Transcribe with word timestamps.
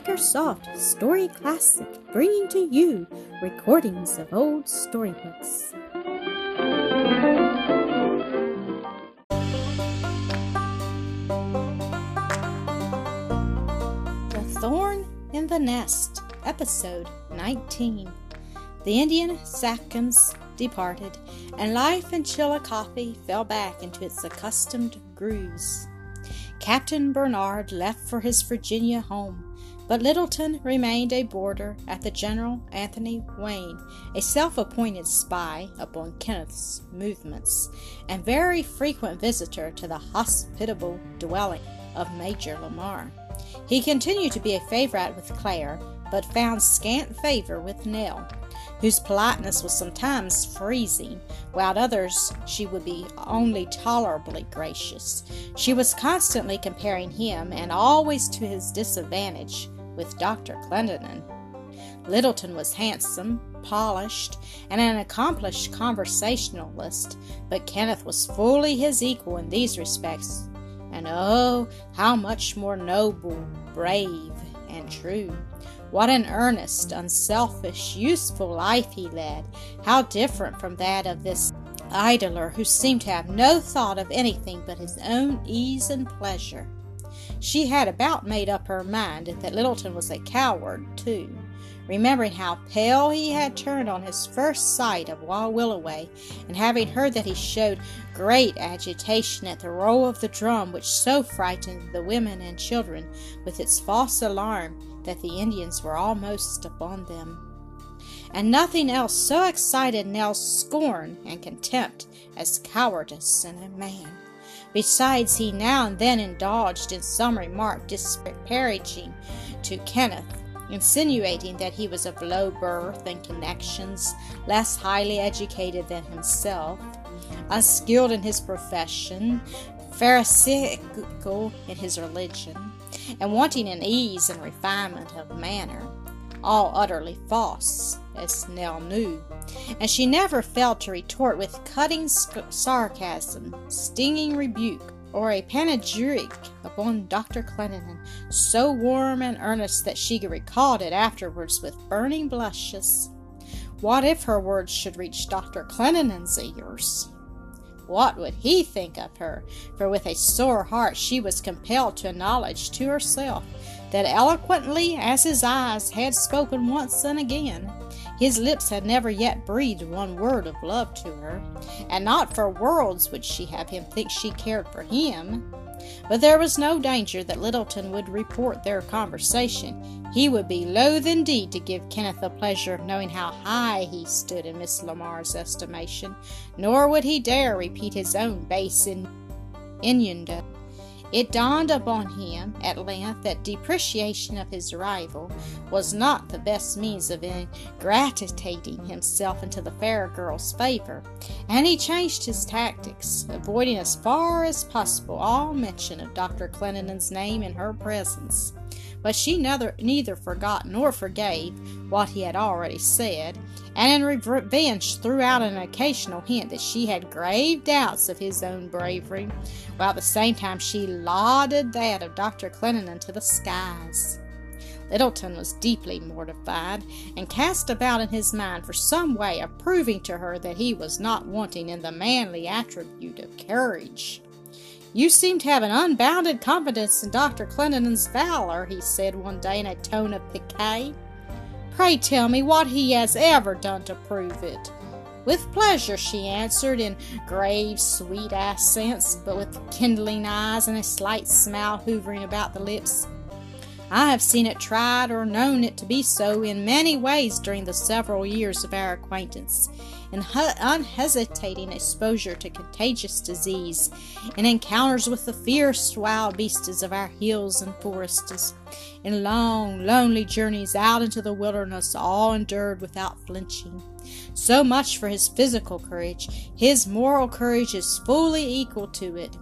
Makersoft 0.00 0.78
Story 0.78 1.28
Classic, 1.28 1.86
bringing 2.10 2.48
to 2.48 2.58
you 2.58 3.06
recordings 3.42 4.16
of 4.16 4.32
old 4.32 4.66
storybooks. 4.66 5.74
The 14.30 14.42
Thorn 14.60 15.06
in 15.34 15.46
the 15.46 15.58
Nest, 15.58 16.22
Episode 16.46 17.10
19. 17.32 18.10
The 18.84 19.00
Indian 19.02 19.36
Sachems 19.44 20.34
departed, 20.56 21.18
and 21.58 21.74
life 21.74 22.14
in 22.14 22.24
Chillicothe 22.24 23.18
fell 23.26 23.44
back 23.44 23.82
into 23.82 24.06
its 24.06 24.24
accustomed 24.24 24.96
grooves. 25.14 25.86
Captain 26.58 27.12
Bernard 27.12 27.70
left 27.70 28.00
for 28.08 28.20
his 28.20 28.40
Virginia 28.40 29.02
home, 29.02 29.49
but 29.90 30.02
Littleton 30.02 30.60
remained 30.62 31.12
a 31.12 31.24
boarder 31.24 31.76
at 31.88 32.00
the 32.00 32.12
General 32.12 32.62
Anthony 32.70 33.24
Wayne, 33.36 33.76
a 34.14 34.22
self 34.22 34.56
appointed 34.56 35.04
spy 35.04 35.68
upon 35.80 36.12
Kenneth's 36.20 36.82
movements, 36.92 37.68
and 38.08 38.24
very 38.24 38.62
frequent 38.62 39.20
visitor 39.20 39.72
to 39.72 39.88
the 39.88 39.98
hospitable 39.98 41.00
dwelling 41.18 41.62
of 41.96 42.16
Major 42.16 42.56
Lamar. 42.60 43.10
He 43.66 43.82
continued 43.82 44.30
to 44.30 44.38
be 44.38 44.54
a 44.54 44.60
favorite 44.60 45.16
with 45.16 45.36
Claire, 45.36 45.80
but 46.12 46.24
found 46.26 46.62
scant 46.62 47.16
favor 47.16 47.60
with 47.60 47.84
Nell, 47.84 48.28
whose 48.80 49.00
politeness 49.00 49.64
was 49.64 49.76
sometimes 49.76 50.56
freezing, 50.56 51.20
while 51.52 51.70
at 51.70 51.76
others 51.76 52.32
she 52.46 52.64
would 52.66 52.84
be 52.84 53.06
only 53.26 53.66
tolerably 53.66 54.46
gracious. 54.52 55.24
She 55.56 55.74
was 55.74 55.94
constantly 55.94 56.58
comparing 56.58 57.10
him, 57.10 57.52
and 57.52 57.72
always 57.72 58.28
to 58.28 58.46
his 58.46 58.70
disadvantage, 58.70 59.68
with 59.96 60.18
Dr. 60.18 60.54
Clendenin. 60.68 61.22
Littleton 62.08 62.54
was 62.56 62.74
handsome, 62.74 63.40
polished, 63.62 64.38
and 64.70 64.80
an 64.80 64.98
accomplished 64.98 65.72
conversationalist, 65.72 67.18
but 67.48 67.66
Kenneth 67.66 68.04
was 68.04 68.26
fully 68.26 68.76
his 68.76 69.02
equal 69.02 69.36
in 69.36 69.48
these 69.48 69.78
respects, 69.78 70.48
and 70.92 71.06
oh, 71.08 71.68
how 71.94 72.16
much 72.16 72.56
more 72.56 72.76
noble, 72.76 73.46
brave, 73.74 74.32
and 74.68 74.90
true. 74.90 75.36
What 75.90 76.10
an 76.10 76.26
earnest, 76.26 76.92
unselfish, 76.92 77.96
useful 77.96 78.50
life 78.50 78.92
he 78.92 79.08
led! 79.08 79.44
How 79.84 80.02
different 80.02 80.58
from 80.60 80.76
that 80.76 81.06
of 81.06 81.22
this 81.22 81.52
idler 81.90 82.50
who 82.50 82.64
seemed 82.64 83.00
to 83.02 83.10
have 83.10 83.28
no 83.28 83.60
thought 83.60 83.98
of 83.98 84.10
anything 84.10 84.62
but 84.66 84.78
his 84.78 84.98
own 85.04 85.40
ease 85.44 85.90
and 85.90 86.08
pleasure. 86.08 86.68
She 87.40 87.66
had 87.66 87.88
about 87.88 88.26
made 88.26 88.50
up 88.50 88.68
her 88.68 88.84
mind 88.84 89.26
that 89.26 89.54
Littleton 89.54 89.94
was 89.94 90.10
a 90.10 90.18
coward, 90.18 90.86
too, 90.96 91.34
remembering 91.88 92.32
how 92.32 92.58
pale 92.68 93.08
he 93.08 93.30
had 93.30 93.56
turned 93.56 93.88
on 93.88 94.02
his 94.02 94.26
first 94.26 94.76
sight 94.76 95.08
of 95.08 95.22
Willoway, 95.22 96.08
and 96.46 96.56
having 96.56 96.86
heard 96.86 97.14
that 97.14 97.24
he 97.24 97.34
showed 97.34 97.80
great 98.12 98.58
agitation 98.58 99.46
at 99.46 99.58
the 99.60 99.70
roll 99.70 100.06
of 100.06 100.20
the 100.20 100.28
drum 100.28 100.70
which 100.70 100.84
so 100.84 101.22
frightened 101.22 101.94
the 101.94 102.02
women 102.02 102.42
and 102.42 102.58
children 102.58 103.08
with 103.46 103.58
its 103.58 103.80
false 103.80 104.20
alarm 104.20 105.02
that 105.04 105.20
the 105.22 105.40
Indians 105.40 105.82
were 105.82 105.96
almost 105.96 106.66
upon 106.66 107.06
them. 107.06 107.46
And 108.32 108.50
nothing 108.50 108.90
else 108.90 109.14
so 109.14 109.44
excited 109.44 110.06
Nell's 110.06 110.60
scorn 110.60 111.16
and 111.24 111.42
contempt 111.42 112.06
as 112.36 112.60
cowardice 112.62 113.44
in 113.44 113.56
a 113.62 113.68
man. 113.70 114.19
Besides, 114.72 115.36
he 115.36 115.50
now 115.50 115.86
and 115.86 115.98
then 115.98 116.20
indulged 116.20 116.92
in 116.92 117.02
some 117.02 117.36
remark 117.36 117.86
disparaging 117.88 119.12
to 119.64 119.78
Kenneth, 119.78 120.24
insinuating 120.70 121.56
that 121.56 121.72
he 121.72 121.88
was 121.88 122.06
of 122.06 122.20
low 122.22 122.50
birth 122.52 123.06
and 123.06 123.22
connections, 123.24 124.14
less 124.46 124.76
highly 124.76 125.18
educated 125.18 125.88
than 125.88 126.04
himself, 126.04 126.78
unskilled 127.50 128.12
in 128.12 128.22
his 128.22 128.40
profession, 128.40 129.40
pharisaical 129.92 131.52
in 131.66 131.76
his 131.76 131.98
religion, 131.98 132.56
and 133.20 133.32
wanting 133.32 133.66
in 133.66 133.82
ease 133.82 134.30
and 134.30 134.40
refinement 134.40 135.12
of 135.16 135.36
manner, 135.38 135.86
all 136.42 136.72
utterly 136.74 137.18
false, 137.28 137.98
as 138.14 138.48
Nell 138.48 138.80
knew, 138.80 139.22
and 139.80 139.90
she 139.90 140.06
never 140.06 140.42
failed 140.42 140.80
to 140.80 140.90
retort 140.90 141.38
with 141.38 141.60
cutting 141.64 142.08
sarcasm, 142.08 143.54
stinging 143.68 144.36
rebuke, 144.36 144.92
or 145.12 145.32
a 145.32 145.42
panegyric 145.42 146.32
upon 146.64 147.06
Dr. 147.08 147.42
Clendenin, 147.42 147.98
so 148.32 148.72
warm 148.72 149.22
and 149.22 149.38
earnest 149.40 149.84
that 149.84 149.98
she 149.98 150.18
recalled 150.26 150.82
it 150.82 150.92
afterwards 150.92 151.60
with 151.62 151.88
burning 151.88 152.28
blushes. 152.28 153.10
What 153.80 154.04
if 154.04 154.22
her 154.24 154.40
words 154.40 154.70
should 154.72 154.96
reach 154.96 155.28
Dr. 155.28 155.64
Clendenin's 155.64 156.38
ears? 156.38 157.08
What 157.86 158.16
would 158.18 158.34
he 158.34 158.62
think 158.62 158.98
of 158.98 159.16
her? 159.16 159.42
For 159.76 159.88
with 159.88 160.06
a 160.06 160.14
sore 160.14 160.62
heart 160.62 160.96
she 160.96 161.20
was 161.20 161.40
compelled 161.40 161.96
to 161.98 162.10
acknowledge 162.10 162.70
to 162.72 162.86
herself 162.86 163.44
that 163.90 164.06
eloquently 164.06 164.96
as 164.96 165.22
his 165.22 165.42
eyes 165.42 165.90
had 165.90 166.14
spoken 166.14 166.68
once 166.68 167.04
and 167.04 167.18
again, 167.18 167.70
his 168.18 168.38
lips 168.38 168.68
had 168.68 168.84
never 168.84 169.08
yet 169.08 169.46
breathed 169.46 169.82
one 169.82 170.14
word 170.16 170.46
of 170.46 170.54
love 170.62 170.92
to 170.94 171.08
her, 171.08 171.42
and 171.88 172.04
not 172.04 172.34
for 172.34 172.50
worlds 172.50 173.10
would 173.10 173.24
she 173.24 173.46
have 173.46 173.70
him 173.70 173.84
think 173.86 174.10
she 174.10 174.30
cared 174.32 174.68
for 174.68 174.82
him. 174.82 175.54
But 176.08 176.20
there 176.20 176.38
was 176.38 176.58
no 176.58 176.78
danger 176.78 177.24
that 177.24 177.40
Littleton 177.40 177.90
would 177.92 178.08
report 178.10 178.62
their 178.62 178.82
conversation. 178.82 180.06
He 180.12 180.28
would 180.28 180.46
be 180.46 180.66
loath 180.66 181.06
indeed 181.06 181.50
to 181.52 181.60
give 181.60 181.88
Kenneth 181.88 182.20
the 182.20 182.28
pleasure 182.28 182.74
of 182.74 182.84
knowing 182.84 183.08
how 183.08 183.30
high 183.30 183.88
he 183.90 184.04
stood 184.04 184.44
in 184.44 184.58
Miss 184.58 184.82
Lamar's 184.82 185.34
estimation, 185.34 186.14
nor 186.58 186.88
would 186.88 187.04
he 187.04 187.20
dare 187.20 187.56
repeat 187.56 187.94
his 187.94 188.14
own 188.14 188.44
base 188.44 188.86
in- 188.86 189.08
innuendo. 189.82 190.44
It 191.12 191.32
dawned 191.32 191.72
upon 191.72 192.08
him 192.20 192.54
at 192.62 192.78
length 192.78 193.22
that 193.22 193.42
depreciation 193.42 194.38
of 194.38 194.48
his 194.48 194.72
rival 194.72 195.30
was 195.70 195.92
not 195.92 196.28
the 196.28 196.38
best 196.38 196.76
means 196.76 197.10
of 197.10 197.24
ingratiating 197.24 198.86
himself 198.86 199.42
into 199.42 199.60
the 199.60 199.72
fair 199.72 200.08
girl's 200.08 200.52
favor, 200.52 201.02
and 201.48 201.66
he 201.66 201.76
changed 201.76 202.24
his 202.24 202.44
tactics, 202.44 203.26
avoiding 203.28 203.78
as 203.78 203.96
far 203.96 204.44
as 204.44 204.64
possible 204.64 205.16
all 205.16 205.52
mention 205.52 206.00
of 206.00 206.14
Dr. 206.14 206.46
Clendenin's 206.46 207.10
name 207.10 207.42
in 207.42 207.54
her 207.54 207.72
presence. 207.72 208.52
But 209.02 209.16
she 209.16 209.38
neither, 209.38 209.74
neither 209.80 210.14
forgot 210.14 210.66
nor 210.66 210.92
forgave 210.92 211.54
what 211.90 212.10
he 212.10 212.20
had 212.20 212.36
already 212.36 212.78
said, 212.78 213.38
and 213.74 214.02
in 214.02 214.04
revenge 214.04 214.98
threw 214.98 215.20
out 215.20 215.42
an 215.42 215.56
occasional 215.56 216.20
hint 216.20 216.50
that 216.50 216.60
she 216.60 216.86
had 216.86 217.10
grave 217.10 217.64
doubts 217.64 218.08
of 218.08 218.18
his 218.18 218.42
own 218.42 218.68
bravery, 218.68 219.28
while 219.76 219.90
at 219.90 219.96
the 219.96 220.02
same 220.02 220.34
time 220.34 220.58
she 220.58 220.86
lauded 220.86 221.72
that 221.72 222.02
of 222.02 222.14
Dr. 222.14 222.50
Clendenin 222.50 222.98
to 223.00 223.12
the 223.12 223.20
skies. 223.20 224.18
Littleton 224.90 225.36
was 225.36 225.52
deeply 225.54 226.00
mortified, 226.00 226.84
and 227.16 227.28
cast 227.28 227.70
about 227.70 228.00
in 228.00 228.08
his 228.08 228.34
mind 228.34 228.66
for 228.66 228.72
some 228.72 229.14
way 229.14 229.40
of 229.40 229.56
proving 229.58 230.00
to 230.00 230.18
her 230.18 230.38
that 230.40 230.56
he 230.56 230.74
was 230.74 230.98
not 230.98 231.26
wanting 231.26 231.68
in 231.68 231.80
the 231.80 231.92
manly 231.92 232.48
attribute 232.48 233.20
of 233.20 233.36
courage. 233.46 234.20
You 234.92 235.08
seem 235.08 235.38
to 235.40 235.48
have 235.48 235.62
an 235.62 235.70
unbounded 235.70 236.40
confidence 236.40 237.04
in 237.04 237.10
Dr. 237.10 237.46
Clendenin's 237.46 238.08
valor, 238.08 238.66
he 238.66 238.80
said 238.80 239.14
one 239.14 239.38
day 239.38 239.60
in 239.60 239.66
a 239.66 239.76
tone 239.76 240.12
of 240.12 240.32
pique. 240.32 240.94
Pray 241.70 241.96
tell 241.96 242.28
me 242.28 242.42
what 242.42 242.66
he 242.66 242.92
has 242.92 243.14
ever 243.14 243.54
done 243.54 243.84
to 243.84 243.94
prove 243.94 244.42
it. 244.42 244.72
With 245.26 245.52
pleasure, 245.52 245.96
she 245.96 246.26
answered 246.26 246.80
in 246.80 246.96
grave, 247.26 247.78
sweet 247.78 248.32
accents, 248.32 249.14
but 249.14 249.36
with 249.36 249.70
kindling 249.70 250.26
eyes 250.26 250.66
and 250.66 250.76
a 250.76 250.82
slight 250.82 251.28
smile 251.28 251.76
hovering 251.76 252.24
about 252.24 252.52
the 252.52 252.60
lips. 252.60 253.06
I 253.90 254.10
have 254.10 254.22
seen 254.22 254.46
it 254.46 254.60
tried 254.60 255.10
or 255.10 255.26
known 255.26 255.64
it 255.64 255.76
to 255.78 255.86
be 255.86 256.02
so 256.02 256.42
in 256.42 256.64
many 256.64 256.96
ways 256.96 257.38
during 257.38 257.64
the 257.64 257.72
several 257.72 258.24
years 258.24 258.64
of 258.64 258.72
our 258.72 258.92
acquaintance 258.92 259.68
in 260.12 260.24
unhesitating 260.34 261.72
exposure 261.72 262.34
to 262.34 262.50
contagious 262.50 263.20
disease, 263.20 263.90
in 264.36 264.44
encounters 264.44 265.08
with 265.08 265.24
the 265.24 265.32
fierce 265.32 265.96
wild 265.96 266.36
beasts 266.36 266.82
of 266.82 266.92
our 266.92 267.08
hills 267.20 267.62
and 267.62 267.74
forests, 267.76 268.54
in 269.04 269.22
long, 269.22 269.86
lonely 269.86 270.24
journeys 270.24 270.74
out 270.74 271.02
into 271.02 271.22
the 271.22 271.32
wilderness, 271.32 271.94
all 271.94 272.32
endured 272.32 272.80
without 272.80 273.24
flinching. 273.26 273.80
So 274.34 274.64
much 274.64 274.98
for 274.98 275.08
his 275.08 275.28
physical 275.28 275.78
courage. 275.78 276.50
His 276.56 276.86
moral 276.86 277.28
courage 277.28 277.74
is 277.74 278.00
fully 278.04 278.44
equal 278.44 278.88
to 278.88 279.16
it. 279.16 279.36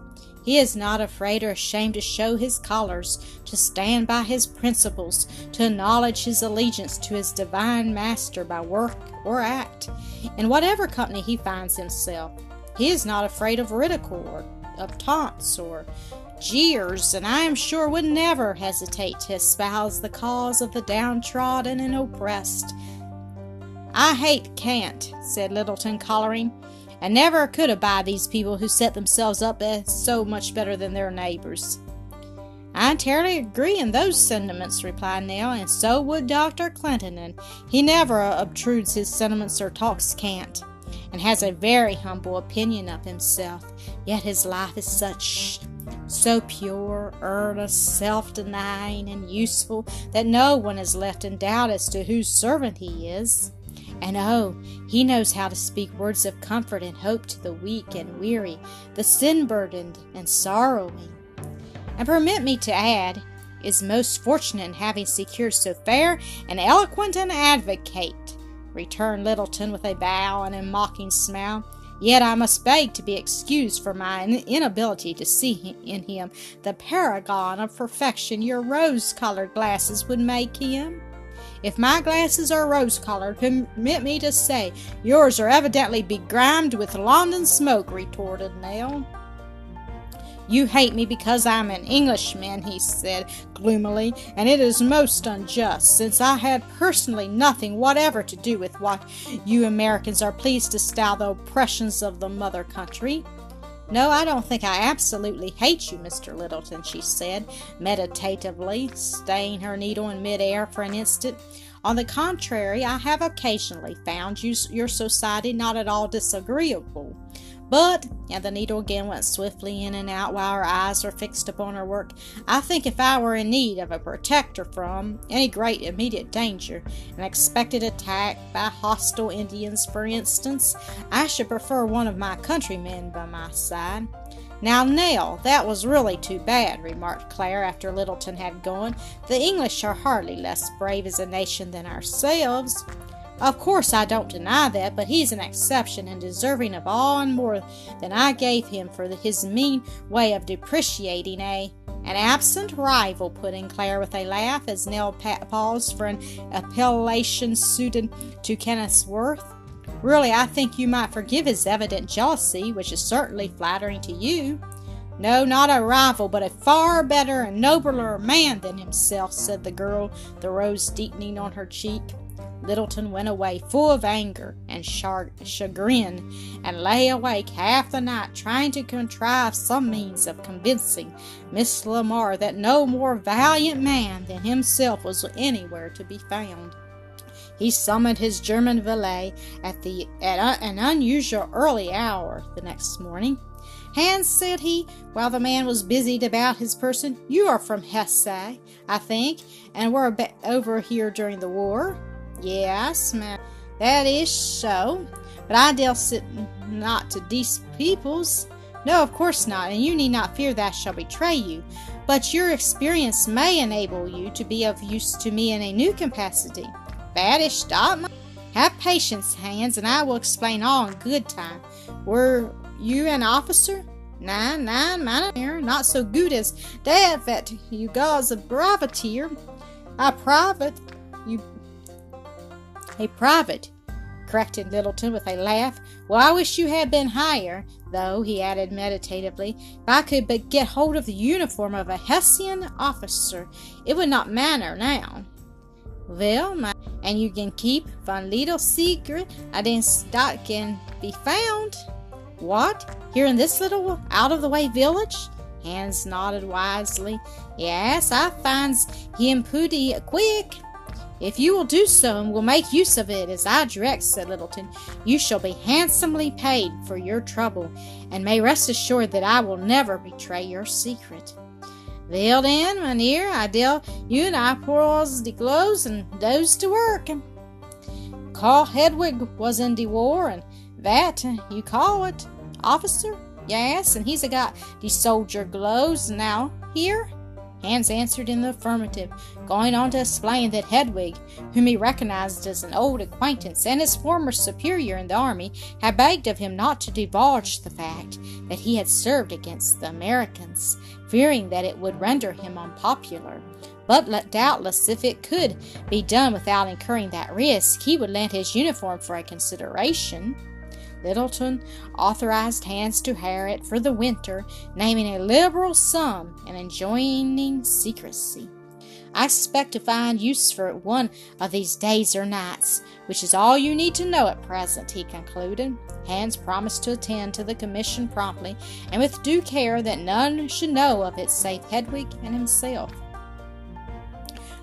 He 0.48 0.56
is 0.56 0.74
not 0.74 1.02
afraid 1.02 1.42
or 1.42 1.50
ashamed 1.50 1.92
to 1.92 2.00
show 2.00 2.38
his 2.38 2.58
colors, 2.58 3.18
to 3.44 3.54
stand 3.54 4.06
by 4.06 4.22
his 4.22 4.46
principles, 4.46 5.26
to 5.52 5.66
acknowledge 5.66 6.24
his 6.24 6.40
allegiance 6.40 6.96
to 6.96 7.16
his 7.16 7.32
divine 7.32 7.92
master 7.92 8.44
by 8.44 8.62
work 8.62 8.96
or 9.26 9.42
act. 9.42 9.90
In 10.38 10.48
whatever 10.48 10.86
company 10.86 11.20
he 11.20 11.36
finds 11.36 11.76
himself, 11.76 12.32
he 12.78 12.88
is 12.88 13.04
not 13.04 13.26
afraid 13.26 13.60
of 13.60 13.72
ridicule 13.72 14.26
or 14.26 14.42
of 14.82 14.96
taunts 14.96 15.58
or 15.58 15.84
jeers, 16.40 17.12
and 17.12 17.26
I 17.26 17.40
am 17.40 17.54
sure 17.54 17.86
would 17.86 18.06
never 18.06 18.54
hesitate 18.54 19.20
to 19.20 19.34
espouse 19.34 20.00
the 20.00 20.08
cause 20.08 20.62
of 20.62 20.72
the 20.72 20.80
downtrodden 20.80 21.78
and 21.78 21.94
oppressed. 21.94 22.72
I 23.92 24.14
hate 24.14 24.56
cant, 24.56 25.12
said 25.22 25.52
Littleton, 25.52 25.98
coloring, 25.98 26.50
and 27.00 27.14
never 27.14 27.46
could 27.46 27.70
abide 27.70 28.06
these 28.06 28.26
people 28.26 28.56
who 28.56 28.68
set 28.68 28.94
themselves 28.94 29.42
up 29.42 29.62
as 29.62 30.04
so 30.04 30.24
much 30.24 30.54
better 30.54 30.76
than 30.76 30.94
their 30.94 31.10
neighbors. 31.10 31.78
I 32.74 32.92
entirely 32.92 33.38
agree 33.38 33.78
in 33.78 33.90
those 33.90 34.24
sentiments, 34.24 34.84
replied 34.84 35.24
Nell, 35.24 35.52
and 35.52 35.68
so 35.68 36.00
would 36.02 36.26
Dr. 36.26 36.70
Clendenin, 36.70 37.18
and 37.18 37.34
he 37.68 37.82
never 37.82 38.20
obtrudes 38.20 38.94
his 38.94 39.08
sentiments 39.08 39.60
or 39.60 39.70
talks 39.70 40.14
cant, 40.14 40.62
and 41.12 41.20
has 41.20 41.42
a 41.42 41.52
very 41.52 41.94
humble 41.94 42.36
opinion 42.36 42.88
of 42.88 43.04
himself, 43.04 43.64
yet 44.06 44.22
his 44.22 44.46
life 44.46 44.76
is 44.76 44.86
such 44.86 45.60
so 46.06 46.40
pure, 46.42 47.12
earnest, 47.20 47.98
self 47.98 48.32
denying, 48.32 49.08
and 49.08 49.30
useful 49.30 49.86
that 50.12 50.26
no 50.26 50.56
one 50.56 50.78
is 50.78 50.94
left 50.94 51.24
in 51.24 51.36
doubt 51.36 51.70
as 51.70 51.88
to 51.88 52.04
whose 52.04 52.28
servant 52.28 52.78
he 52.78 53.08
is. 53.08 53.52
And 54.00 54.16
oh, 54.16 54.56
he 54.88 55.04
knows 55.04 55.32
how 55.32 55.48
to 55.48 55.56
speak 55.56 55.92
words 55.98 56.24
of 56.24 56.40
comfort 56.40 56.82
and 56.82 56.96
hope 56.96 57.26
to 57.26 57.42
the 57.42 57.52
weak 57.52 57.94
and 57.94 58.18
weary, 58.18 58.58
the 58.94 59.04
sin 59.04 59.46
burdened 59.46 59.98
and 60.14 60.28
sorrowing. 60.28 61.12
And 61.96 62.06
permit 62.06 62.42
me 62.42 62.56
to 62.58 62.72
add, 62.72 63.22
is 63.62 63.82
most 63.82 64.22
fortunate 64.22 64.64
in 64.64 64.72
having 64.72 65.06
secured 65.06 65.54
so 65.54 65.74
fair 65.74 66.20
and 66.48 66.60
eloquent 66.60 67.16
an 67.16 67.30
advocate, 67.30 68.36
returned 68.72 69.24
Littleton 69.24 69.72
with 69.72 69.84
a 69.84 69.94
bow 69.94 70.44
and 70.44 70.54
a 70.54 70.62
mocking 70.62 71.10
smile. 71.10 71.64
Yet 72.00 72.22
I 72.22 72.36
must 72.36 72.64
beg 72.64 72.94
to 72.94 73.02
be 73.02 73.14
excused 73.14 73.82
for 73.82 73.92
my 73.92 74.24
inability 74.24 75.14
to 75.14 75.24
see 75.24 75.76
in 75.84 76.04
him 76.04 76.30
the 76.62 76.74
paragon 76.74 77.58
of 77.58 77.76
perfection 77.76 78.40
your 78.40 78.62
rose 78.62 79.12
colored 79.12 79.52
glasses 79.54 80.06
would 80.06 80.20
make 80.20 80.56
him. 80.56 81.02
If 81.62 81.78
my 81.78 82.00
glasses 82.00 82.52
are 82.52 82.68
rose 82.68 82.98
colored, 82.98 83.38
permit 83.38 84.02
me 84.02 84.18
to 84.20 84.30
say 84.32 84.72
yours 85.02 85.40
are 85.40 85.48
evidently 85.48 86.02
begrimed 86.02 86.74
with 86.74 86.94
London 86.94 87.46
smoke, 87.46 87.90
retorted 87.90 88.52
Nell. 88.60 89.06
You 90.48 90.66
hate 90.66 90.94
me 90.94 91.04
because 91.04 91.44
I'm 91.44 91.70
an 91.70 91.84
Englishman, 91.84 92.62
he 92.62 92.78
said 92.78 93.28
gloomily, 93.52 94.14
and 94.34 94.48
it 94.48 94.60
is 94.60 94.80
most 94.80 95.26
unjust, 95.26 95.98
since 95.98 96.22
I 96.22 96.36
had 96.36 96.66
personally 96.78 97.28
nothing 97.28 97.76
whatever 97.76 98.22
to 98.22 98.36
do 98.36 98.58
with 98.58 98.80
what 98.80 99.02
you 99.44 99.66
Americans 99.66 100.22
are 100.22 100.32
pleased 100.32 100.72
to 100.72 100.78
style 100.78 101.16
the 101.16 101.30
oppressions 101.30 102.02
of 102.02 102.18
the 102.18 102.30
mother 102.30 102.64
country. 102.64 103.24
No, 103.90 104.10
I 104.10 104.26
don't 104.26 104.44
think 104.44 104.64
I 104.64 104.82
absolutely 104.82 105.50
hate 105.50 105.90
you, 105.90 105.96
Mr. 105.98 106.36
Littleton, 106.36 106.82
she 106.82 107.00
said, 107.00 107.46
meditatively, 107.80 108.90
staying 108.94 109.60
her 109.60 109.78
needle 109.78 110.10
in 110.10 110.22
midair 110.22 110.66
for 110.66 110.82
an 110.82 110.92
instant. 110.92 111.38
On 111.84 111.96
the 111.96 112.04
contrary, 112.04 112.84
I 112.84 112.98
have 112.98 113.22
occasionally 113.22 113.96
found 114.04 114.42
you, 114.42 114.54
your 114.70 114.88
society 114.88 115.54
not 115.54 115.76
at 115.76 115.88
all 115.88 116.06
disagreeable. 116.06 117.16
But, 117.70 118.06
and 118.30 118.42
the 118.42 118.50
needle 118.50 118.78
again 118.78 119.06
went 119.06 119.24
swiftly 119.24 119.84
in 119.84 119.94
and 119.94 120.08
out 120.08 120.32
while 120.32 120.54
her 120.54 120.64
eyes 120.64 121.04
were 121.04 121.10
fixed 121.10 121.48
upon 121.48 121.74
her 121.74 121.84
work, 121.84 122.12
I 122.46 122.60
think 122.60 122.86
if 122.86 122.98
I 122.98 123.18
were 123.18 123.34
in 123.34 123.50
need 123.50 123.78
of 123.78 123.92
a 123.92 123.98
protector 123.98 124.64
from 124.64 125.20
any 125.28 125.48
great 125.48 125.82
immediate 125.82 126.30
danger, 126.30 126.82
an 127.16 127.24
expected 127.24 127.82
attack 127.82 128.38
by 128.52 128.68
hostile 128.68 129.30
Indians, 129.30 129.86
for 129.86 130.06
instance, 130.06 130.74
I 131.10 131.26
should 131.26 131.48
prefer 131.48 131.84
one 131.84 132.06
of 132.06 132.16
my 132.16 132.36
countrymen 132.36 133.10
by 133.10 133.26
my 133.26 133.50
side. 133.50 134.08
Now, 134.60 134.82
Nell, 134.82 135.38
that 135.44 135.64
was 135.66 135.86
really 135.86 136.16
too 136.16 136.40
bad, 136.40 136.82
remarked 136.82 137.30
Clare 137.30 137.62
after 137.62 137.92
Littleton 137.92 138.36
had 138.36 138.62
gone. 138.64 138.96
The 139.28 139.38
English 139.38 139.84
are 139.84 139.94
hardly 139.94 140.34
less 140.34 140.68
brave 140.78 141.06
as 141.06 141.20
a 141.20 141.26
nation 141.26 141.70
than 141.70 141.86
ourselves. 141.86 142.84
Of 143.40 143.58
course, 143.58 143.92
I 143.92 144.04
don't 144.04 144.28
deny 144.28 144.68
that, 144.70 144.96
but 144.96 145.06
he's 145.06 145.30
an 145.30 145.40
exception 145.40 146.08
and 146.08 146.20
deserving 146.20 146.74
of 146.74 146.86
all 146.86 147.20
and 147.20 147.34
more 147.34 147.60
than 148.00 148.12
I 148.12 148.32
gave 148.32 148.66
him 148.66 148.88
for 148.88 149.06
his 149.06 149.44
mean 149.44 149.82
way 150.08 150.32
of 150.32 150.46
depreciating 150.46 151.40
a 151.40 151.72
an 152.04 152.16
absent 152.16 152.72
rival, 152.72 153.28
put 153.28 153.54
in 153.54 153.68
Clare 153.68 154.00
with 154.00 154.14
a 154.14 154.24
laugh 154.24 154.62
as 154.66 154.86
Nell 154.86 155.12
paused 155.12 155.98
for 155.98 156.06
an 156.06 156.18
appellation 156.52 157.54
suited 157.54 158.10
to 158.44 158.56
Kenneth's 158.56 159.06
worth. 159.06 159.44
Really, 160.02 160.30
I 160.32 160.46
think 160.46 160.78
you 160.78 160.88
might 160.88 161.12
forgive 161.12 161.46
his 161.46 161.66
evident 161.66 162.08
jealousy, 162.08 162.72
which 162.72 162.92
is 162.92 163.00
certainly 163.00 163.48
flattering 163.48 164.00
to 164.02 164.12
you. 164.12 164.60
No, 165.18 165.44
not 165.44 165.70
a 165.70 165.82
rival, 165.82 166.28
but 166.28 166.44
a 166.44 166.48
far 166.48 167.02
better 167.02 167.42
and 167.42 167.60
nobler 167.60 168.18
man 168.18 168.60
than 168.60 168.78
himself, 168.78 169.32
said 169.32 169.64
the 169.64 169.72
girl, 169.72 170.10
the 170.40 170.50
rose 170.50 170.88
deepening 170.88 171.38
on 171.38 171.52
her 171.52 171.66
cheek. 171.66 172.02
Littleton 172.68 173.10
went 173.10 173.30
away 173.30 173.62
full 173.70 173.90
of 173.90 174.04
anger 174.04 174.54
and 174.68 174.84
chagrin, 174.84 176.30
and 176.62 176.82
lay 176.82 177.08
awake 177.08 177.48
half 177.48 177.90
the 177.90 178.00
night 178.02 178.34
trying 178.34 178.72
to 178.72 178.82
contrive 178.82 179.54
some 179.54 179.88
means 179.88 180.26
of 180.26 180.42
convincing 180.42 181.14
Miss 181.50 181.86
Lamar 181.86 182.36
that 182.36 182.56
no 182.56 182.84
more 182.84 183.16
valiant 183.16 183.80
man 183.80 184.26
than 184.26 184.42
himself 184.42 185.02
was 185.02 185.24
anywhere 185.34 185.88
to 185.88 186.04
be 186.04 186.18
found. 186.18 186.76
He 187.58 187.70
summoned 187.70 188.18
his 188.18 188.38
German 188.38 188.82
valet 188.82 189.32
at, 189.64 189.82
the, 189.82 190.06
at 190.20 190.60
an 190.62 190.78
unusual 190.78 191.48
early 191.54 191.90
hour 191.90 192.44
the 192.54 192.60
next 192.60 193.00
morning. 193.00 193.38
Hans, 193.94 194.28
said 194.28 194.60
he, 194.60 194.86
while 195.14 195.30
the 195.30 195.40
man 195.40 195.64
was 195.64 195.82
busied 195.82 196.22
about 196.22 196.58
his 196.58 196.74
person, 196.74 197.16
you 197.28 197.46
are 197.48 197.58
from 197.58 197.82
Hesse, 197.82 198.28
I 198.28 198.98
think, 198.98 199.40
and 199.74 199.90
were 199.90 200.14
over 200.44 200.80
here 200.80 201.10
during 201.10 201.40
the 201.40 201.48
war. 201.48 201.98
Yes, 202.40 203.14
ma'am, 203.14 203.40
that 203.78 204.06
is 204.06 204.30
so. 204.30 205.06
But 205.46 205.56
I 205.56 205.72
deal 205.72 205.94
sit 205.94 206.22
not 206.68 207.10
to 207.10 207.20
these 207.28 207.60
peoples. 207.76 208.46
No, 208.84 209.02
of 209.02 209.12
course 209.12 209.46
not, 209.46 209.70
and 209.70 209.82
you 209.82 209.94
need 209.94 210.10
not 210.10 210.36
fear 210.36 210.54
that 210.54 210.68
I 210.68 210.70
shall 210.70 210.92
betray 210.92 211.34
you. 211.34 211.64
But 212.06 212.32
your 212.32 212.52
experience 212.52 213.28
may 213.28 213.60
enable 213.60 214.08
you 214.08 214.30
to 214.30 214.44
be 214.44 214.64
of 214.64 214.82
use 214.82 215.12
to 215.16 215.30
me 215.30 215.52
in 215.52 215.62
a 215.62 215.72
new 215.72 215.92
capacity. 215.92 216.66
Badish, 217.14 217.50
stop. 217.50 218.10
Have 218.54 218.78
patience, 218.78 219.34
Hans, 219.34 219.78
and 219.78 219.86
I 219.86 220.02
will 220.02 220.16
explain 220.16 220.62
all 220.62 220.86
in 220.86 220.94
good 220.94 221.28
time. 221.28 221.60
Were 222.06 222.54
you 222.80 223.06
an 223.06 223.22
officer? 223.22 223.84
Nein, 224.20 224.64
nein, 224.64 225.04
meine 225.04 225.60
not 225.60 225.86
so 225.86 226.02
good 226.02 226.32
as 226.32 226.54
that 226.84 227.52
you 227.70 227.88
guys 227.88 228.32
a 228.32 228.36
privateer. 228.36 229.30
A 229.98 230.12
private, 230.12 230.80
you 231.26 231.42
a 232.98 233.08
private, 233.08 233.70
corrected 234.26 234.70
Littleton 234.70 235.12
with 235.12 235.26
a 235.26 235.36
laugh. 235.36 235.80
Well, 236.08 236.20
I 236.20 236.32
wish 236.32 236.58
you 236.58 236.66
had 236.68 236.90
been 236.90 237.08
higher, 237.08 237.64
though, 237.92 238.22
he 238.22 238.42
added 238.42 238.72
meditatively. 238.72 239.56
If 239.58 239.88
I 239.88 240.02
could 240.02 240.28
but 240.28 240.50
get 240.50 240.68
hold 240.68 240.96
of 240.96 241.06
the 241.06 241.12
uniform 241.12 241.74
of 241.74 241.88
a 241.88 241.96
Hessian 241.96 242.64
officer, 242.78 243.48
it 243.86 243.96
would 243.96 244.08
not 244.08 244.30
matter 244.30 244.76
now. 244.76 245.24
Well, 246.08 246.54
my, 246.54 246.72
and 247.02 247.20
you 247.20 247.30
can 247.30 247.50
keep 247.52 247.86
von 248.04 248.30
little 248.30 248.58
secret 248.58 249.30
I 249.52 249.62
didn't 249.62 249.84
start 249.84 250.44
can 250.44 250.78
be 251.00 251.12
found. 251.12 251.76
What? 252.38 252.96
Here 253.12 253.26
in 253.26 253.36
this 253.36 253.60
little 253.60 254.00
out 254.10 254.32
of 254.32 254.40
the 254.40 254.48
way 254.48 254.68
village? 254.68 255.16
Hans 255.62 256.06
nodded 256.06 256.44
wisely. 256.44 257.20
Yes, 257.58 258.12
I 258.12 258.30
finds 258.42 258.86
him 259.18 259.42
pooty 259.42 259.94
quick. 260.06 260.54
If 261.20 261.38
you 261.38 261.56
will 261.56 261.64
do 261.64 261.86
so 261.86 262.20
and 262.20 262.32
will 262.32 262.42
make 262.42 262.72
use 262.72 262.96
of 262.96 263.10
it 263.10 263.28
as 263.28 263.44
I 263.44 263.64
direct, 263.64 264.02
said 264.02 264.28
Littleton, 264.28 264.68
you 265.04 265.18
shall 265.18 265.40
be 265.40 265.52
handsomely 265.52 266.30
paid 266.32 266.70
for 266.86 266.96
your 266.96 267.20
trouble, 267.20 267.70
and 268.12 268.24
may 268.24 268.40
rest 268.40 268.68
assured 268.68 269.10
that 269.10 269.24
I 269.24 269.40
will 269.40 269.56
never 269.56 269.98
betray 269.98 270.42
your 270.42 270.64
secret. 270.64 271.34
Well 272.08 272.40
then, 272.42 272.80
mynheer, 272.80 273.28
I 273.28 273.48
tell 273.48 273.84
you 274.08 274.24
and 274.24 274.36
I 274.36 274.54
pulls 274.54 275.22
the 275.22 275.32
clothes 275.32 275.86
and 275.86 276.06
goes 276.20 276.56
to 276.58 276.70
work. 276.70 277.08
Carl 278.32 278.64
Hedwig 278.64 279.20
was 279.36 279.58
in 279.58 279.74
the 279.74 279.86
war, 279.86 280.28
and 280.28 280.44
that 280.78 281.24
you 281.50 281.62
call 281.62 282.04
it, 282.04 282.26
officer? 282.62 283.16
Yes, 283.48 283.96
and 283.96 284.06
he's 284.06 284.22
a 284.22 284.28
got 284.28 284.54
the 284.80 284.88
soldier 284.88 285.44
gloves 285.44 286.10
now 286.10 286.52
here. 286.74 287.10
Hans 287.62 287.90
answered 287.90 288.28
in 288.28 288.40
the 288.40 288.50
affirmative, 288.50 289.10
going 289.46 289.74
on 289.74 289.90
to 289.90 290.00
explain 290.00 290.50
that 290.50 290.64
Hedwig, 290.64 291.16
whom 291.54 291.66
he 291.66 291.76
recognized 291.76 292.46
as 292.46 292.62
an 292.62 292.74
old 292.74 293.00
acquaintance 293.00 293.66
and 293.66 293.80
his 293.80 293.96
former 293.96 294.32
superior 294.32 294.96
in 294.96 295.08
the 295.08 295.14
army, 295.14 295.52
had 295.80 295.96
begged 295.96 296.26
of 296.26 296.38
him 296.38 296.54
not 296.54 296.80
to 296.82 296.90
divulge 296.90 297.60
the 297.60 297.70
fact 297.70 298.18
that 298.48 298.58
he 298.58 298.76
had 298.76 298.88
served 298.88 299.32
against 299.32 299.80
the 299.80 299.88
Americans, 299.88 300.76
fearing 301.08 301.48
that 301.48 301.64
it 301.64 301.76
would 301.78 302.00
render 302.00 302.32
him 302.32 302.56
unpopular. 302.58 303.40
But 303.86 304.30
doubtless, 304.30 304.88
if 304.88 305.02
it 305.02 305.22
could 305.22 305.56
be 305.88 306.02
done 306.02 306.34
without 306.34 306.68
incurring 306.68 307.08
that 307.10 307.34
risk, 307.34 307.82
he 307.82 307.96
would 307.96 308.10
lend 308.10 308.32
his 308.32 308.54
uniform 308.54 308.98
for 308.98 309.16
a 309.16 309.22
consideration. 309.22 310.36
Littleton 311.04 311.62
authorized 311.96 312.64
Hans 312.64 313.00
to 313.02 313.14
hire 313.14 313.48
it 313.48 313.64
for 313.64 313.78
the 313.78 313.92
winter, 313.92 314.44
naming 314.74 315.14
a 315.14 315.18
liberal 315.18 315.74
sum 315.74 316.34
and 316.46 316.56
enjoining 316.56 317.64
secrecy. 317.64 318.48
I 319.14 319.24
expect 319.24 319.72
to 319.72 319.80
find 319.80 320.20
use 320.20 320.52
for 320.52 320.68
it 320.68 320.84
one 320.84 321.10
of 321.40 321.50
these 321.50 321.76
days 321.76 322.14
or 322.14 322.26
nights, 322.26 322.82
which 323.06 323.22
is 323.22 323.34
all 323.34 323.56
you 323.56 323.74
need 323.74 323.94
to 323.96 324.04
know 324.04 324.28
at 324.28 324.42
present, 324.42 324.90
he 324.90 325.04
concluded. 325.04 325.76
Hans 326.06 326.36
promised 326.36 326.82
to 326.84 326.92
attend 326.92 327.34
to 327.34 327.44
the 327.44 327.54
commission 327.54 328.08
promptly, 328.08 328.56
and 328.92 329.00
with 329.00 329.22
due 329.22 329.42
care 329.42 329.82
that 329.82 329.98
none 329.98 330.46
should 330.48 330.70
know 330.70 331.02
of 331.02 331.18
it 331.18 331.30
save 331.30 331.64
Hedwig 331.64 332.08
and 332.22 332.34
himself. 332.34 332.92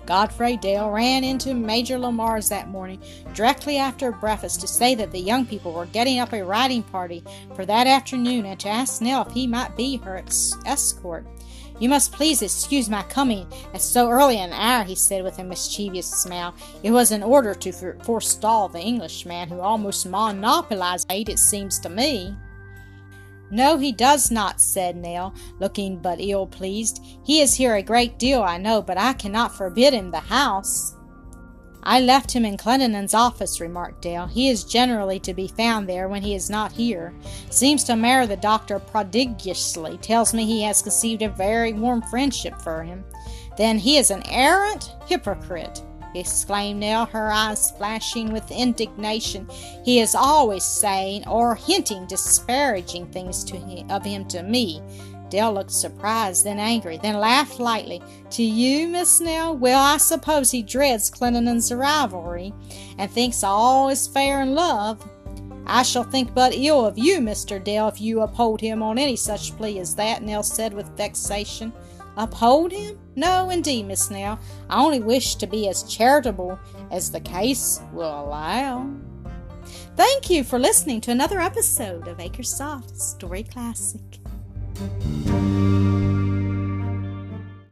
Godfrey 0.06 0.56
Dale 0.56 0.90
ran 0.90 1.24
into 1.24 1.52
Major 1.52 1.98
Lamar's 1.98 2.48
that 2.48 2.68
morning, 2.68 3.02
directly 3.34 3.76
after 3.76 4.12
breakfast, 4.12 4.60
to 4.60 4.68
say 4.68 4.94
that 4.94 5.10
the 5.10 5.18
young 5.18 5.44
people 5.44 5.72
were 5.72 5.86
getting 5.86 6.20
up 6.20 6.32
a 6.32 6.44
riding 6.44 6.84
party 6.84 7.24
for 7.54 7.66
that 7.66 7.86
afternoon 7.86 8.46
and 8.46 8.58
to 8.60 8.68
ask 8.68 9.02
Nell 9.02 9.26
if 9.26 9.32
he 9.32 9.46
might 9.46 9.76
be 9.76 9.96
her 9.98 10.22
escort. 10.64 11.26
You 11.78 11.90
must 11.90 12.12
please 12.12 12.40
excuse 12.40 12.88
my 12.88 13.02
coming 13.02 13.46
at 13.74 13.82
so 13.82 14.08
early 14.08 14.38
an 14.38 14.52
hour, 14.52 14.84
he 14.84 14.94
said 14.94 15.22
with 15.22 15.38
a 15.38 15.44
mischievous 15.44 16.06
smile. 16.06 16.54
It 16.82 16.90
was 16.90 17.12
in 17.12 17.22
order 17.22 17.54
to 17.54 17.72
forestall 18.02 18.68
the 18.68 18.80
Englishman 18.80 19.48
who 19.48 19.60
almost 19.60 20.06
monopolized 20.06 21.06
aid, 21.10 21.28
it 21.28 21.38
seems 21.38 21.78
to 21.80 21.90
me. 21.90 22.34
No, 23.50 23.78
he 23.78 23.92
does 23.92 24.30
not, 24.30 24.60
said 24.60 24.96
Nell, 24.96 25.34
looking 25.60 25.98
but 25.98 26.20
ill 26.20 26.46
pleased. 26.46 27.04
He 27.24 27.40
is 27.40 27.54
here 27.54 27.76
a 27.76 27.82
great 27.82 28.18
deal, 28.18 28.42
I 28.42 28.58
know, 28.58 28.82
but 28.82 28.98
I 28.98 29.12
cannot 29.12 29.54
forbid 29.54 29.94
him 29.94 30.10
the 30.10 30.18
house. 30.18 30.96
I 31.84 32.00
left 32.00 32.32
him 32.32 32.44
in 32.44 32.56
Clendenin's 32.56 33.14
office, 33.14 33.60
remarked 33.60 34.02
Dale. 34.02 34.26
He 34.26 34.48
is 34.48 34.64
generally 34.64 35.20
to 35.20 35.32
be 35.32 35.46
found 35.46 35.88
there 35.88 36.08
when 36.08 36.20
he 36.20 36.34
is 36.34 36.50
not 36.50 36.72
here. 36.72 37.14
Seems 37.50 37.84
to 37.84 37.94
marry 37.94 38.26
the 38.26 38.36
doctor 38.36 38.80
prodigiously. 38.80 39.96
Tells 39.98 40.34
me 40.34 40.44
he 40.44 40.62
has 40.62 40.82
conceived 40.82 41.22
a 41.22 41.28
very 41.28 41.72
warm 41.72 42.02
friendship 42.02 42.60
for 42.60 42.82
him. 42.82 43.04
Then 43.56 43.78
he 43.78 43.98
is 43.98 44.10
an 44.10 44.24
arrant 44.28 44.94
hypocrite 45.06 45.80
exclaimed 46.20 46.80
Nell, 46.80 47.06
her 47.06 47.30
eyes 47.30 47.70
flashing 47.72 48.32
with 48.32 48.50
indignation. 48.50 49.48
He 49.84 50.00
is 50.00 50.14
always 50.14 50.64
saying 50.64 51.26
or 51.26 51.54
hinting 51.54 52.06
disparaging 52.06 53.06
things 53.06 53.44
to 53.44 53.56
him, 53.56 53.90
of 53.90 54.04
him 54.04 54.24
to 54.26 54.42
me. 54.42 54.82
Dale 55.28 55.52
looked 55.52 55.72
surprised, 55.72 56.44
then 56.44 56.58
angry, 56.58 56.98
then 56.98 57.18
laughed 57.18 57.58
lightly. 57.58 58.00
To 58.30 58.42
you, 58.42 58.86
Miss 58.86 59.20
Nell? 59.20 59.56
Well, 59.56 59.82
I 59.82 59.96
suppose 59.96 60.50
he 60.50 60.62
dreads 60.62 61.10
Clendenin's 61.10 61.72
rivalry, 61.72 62.52
and 62.98 63.10
thinks 63.10 63.42
all 63.42 63.88
is 63.88 64.06
fair 64.06 64.40
in 64.42 64.54
love. 64.54 65.04
I 65.66 65.82
shall 65.82 66.04
think 66.04 66.32
but 66.32 66.54
ill 66.54 66.86
of 66.86 66.96
you, 66.96 67.18
Mr. 67.18 67.62
Dale, 67.62 67.88
if 67.88 68.00
you 68.00 68.20
uphold 68.20 68.60
him 68.60 68.84
on 68.84 68.98
any 68.98 69.16
such 69.16 69.56
plea 69.56 69.80
as 69.80 69.96
that, 69.96 70.22
Nell 70.22 70.44
said 70.44 70.72
with 70.72 70.96
vexation. 70.96 71.72
Uphold 72.16 72.72
him? 72.72 72.98
No, 73.14 73.50
indeed, 73.50 73.86
Miss 73.86 74.10
Nell. 74.10 74.38
I 74.70 74.82
only 74.82 75.00
wish 75.00 75.36
to 75.36 75.46
be 75.46 75.68
as 75.68 75.82
charitable 75.82 76.58
as 76.90 77.10
the 77.10 77.20
case 77.20 77.80
will 77.92 78.08
allow. 78.08 78.90
Thank 79.96 80.30
you 80.30 80.44
for 80.44 80.58
listening 80.58 81.00
to 81.02 81.10
another 81.10 81.40
episode 81.40 82.08
of 82.08 82.18
Acresoft 82.18 82.96
Story 82.96 83.42
Classic. 83.42 84.00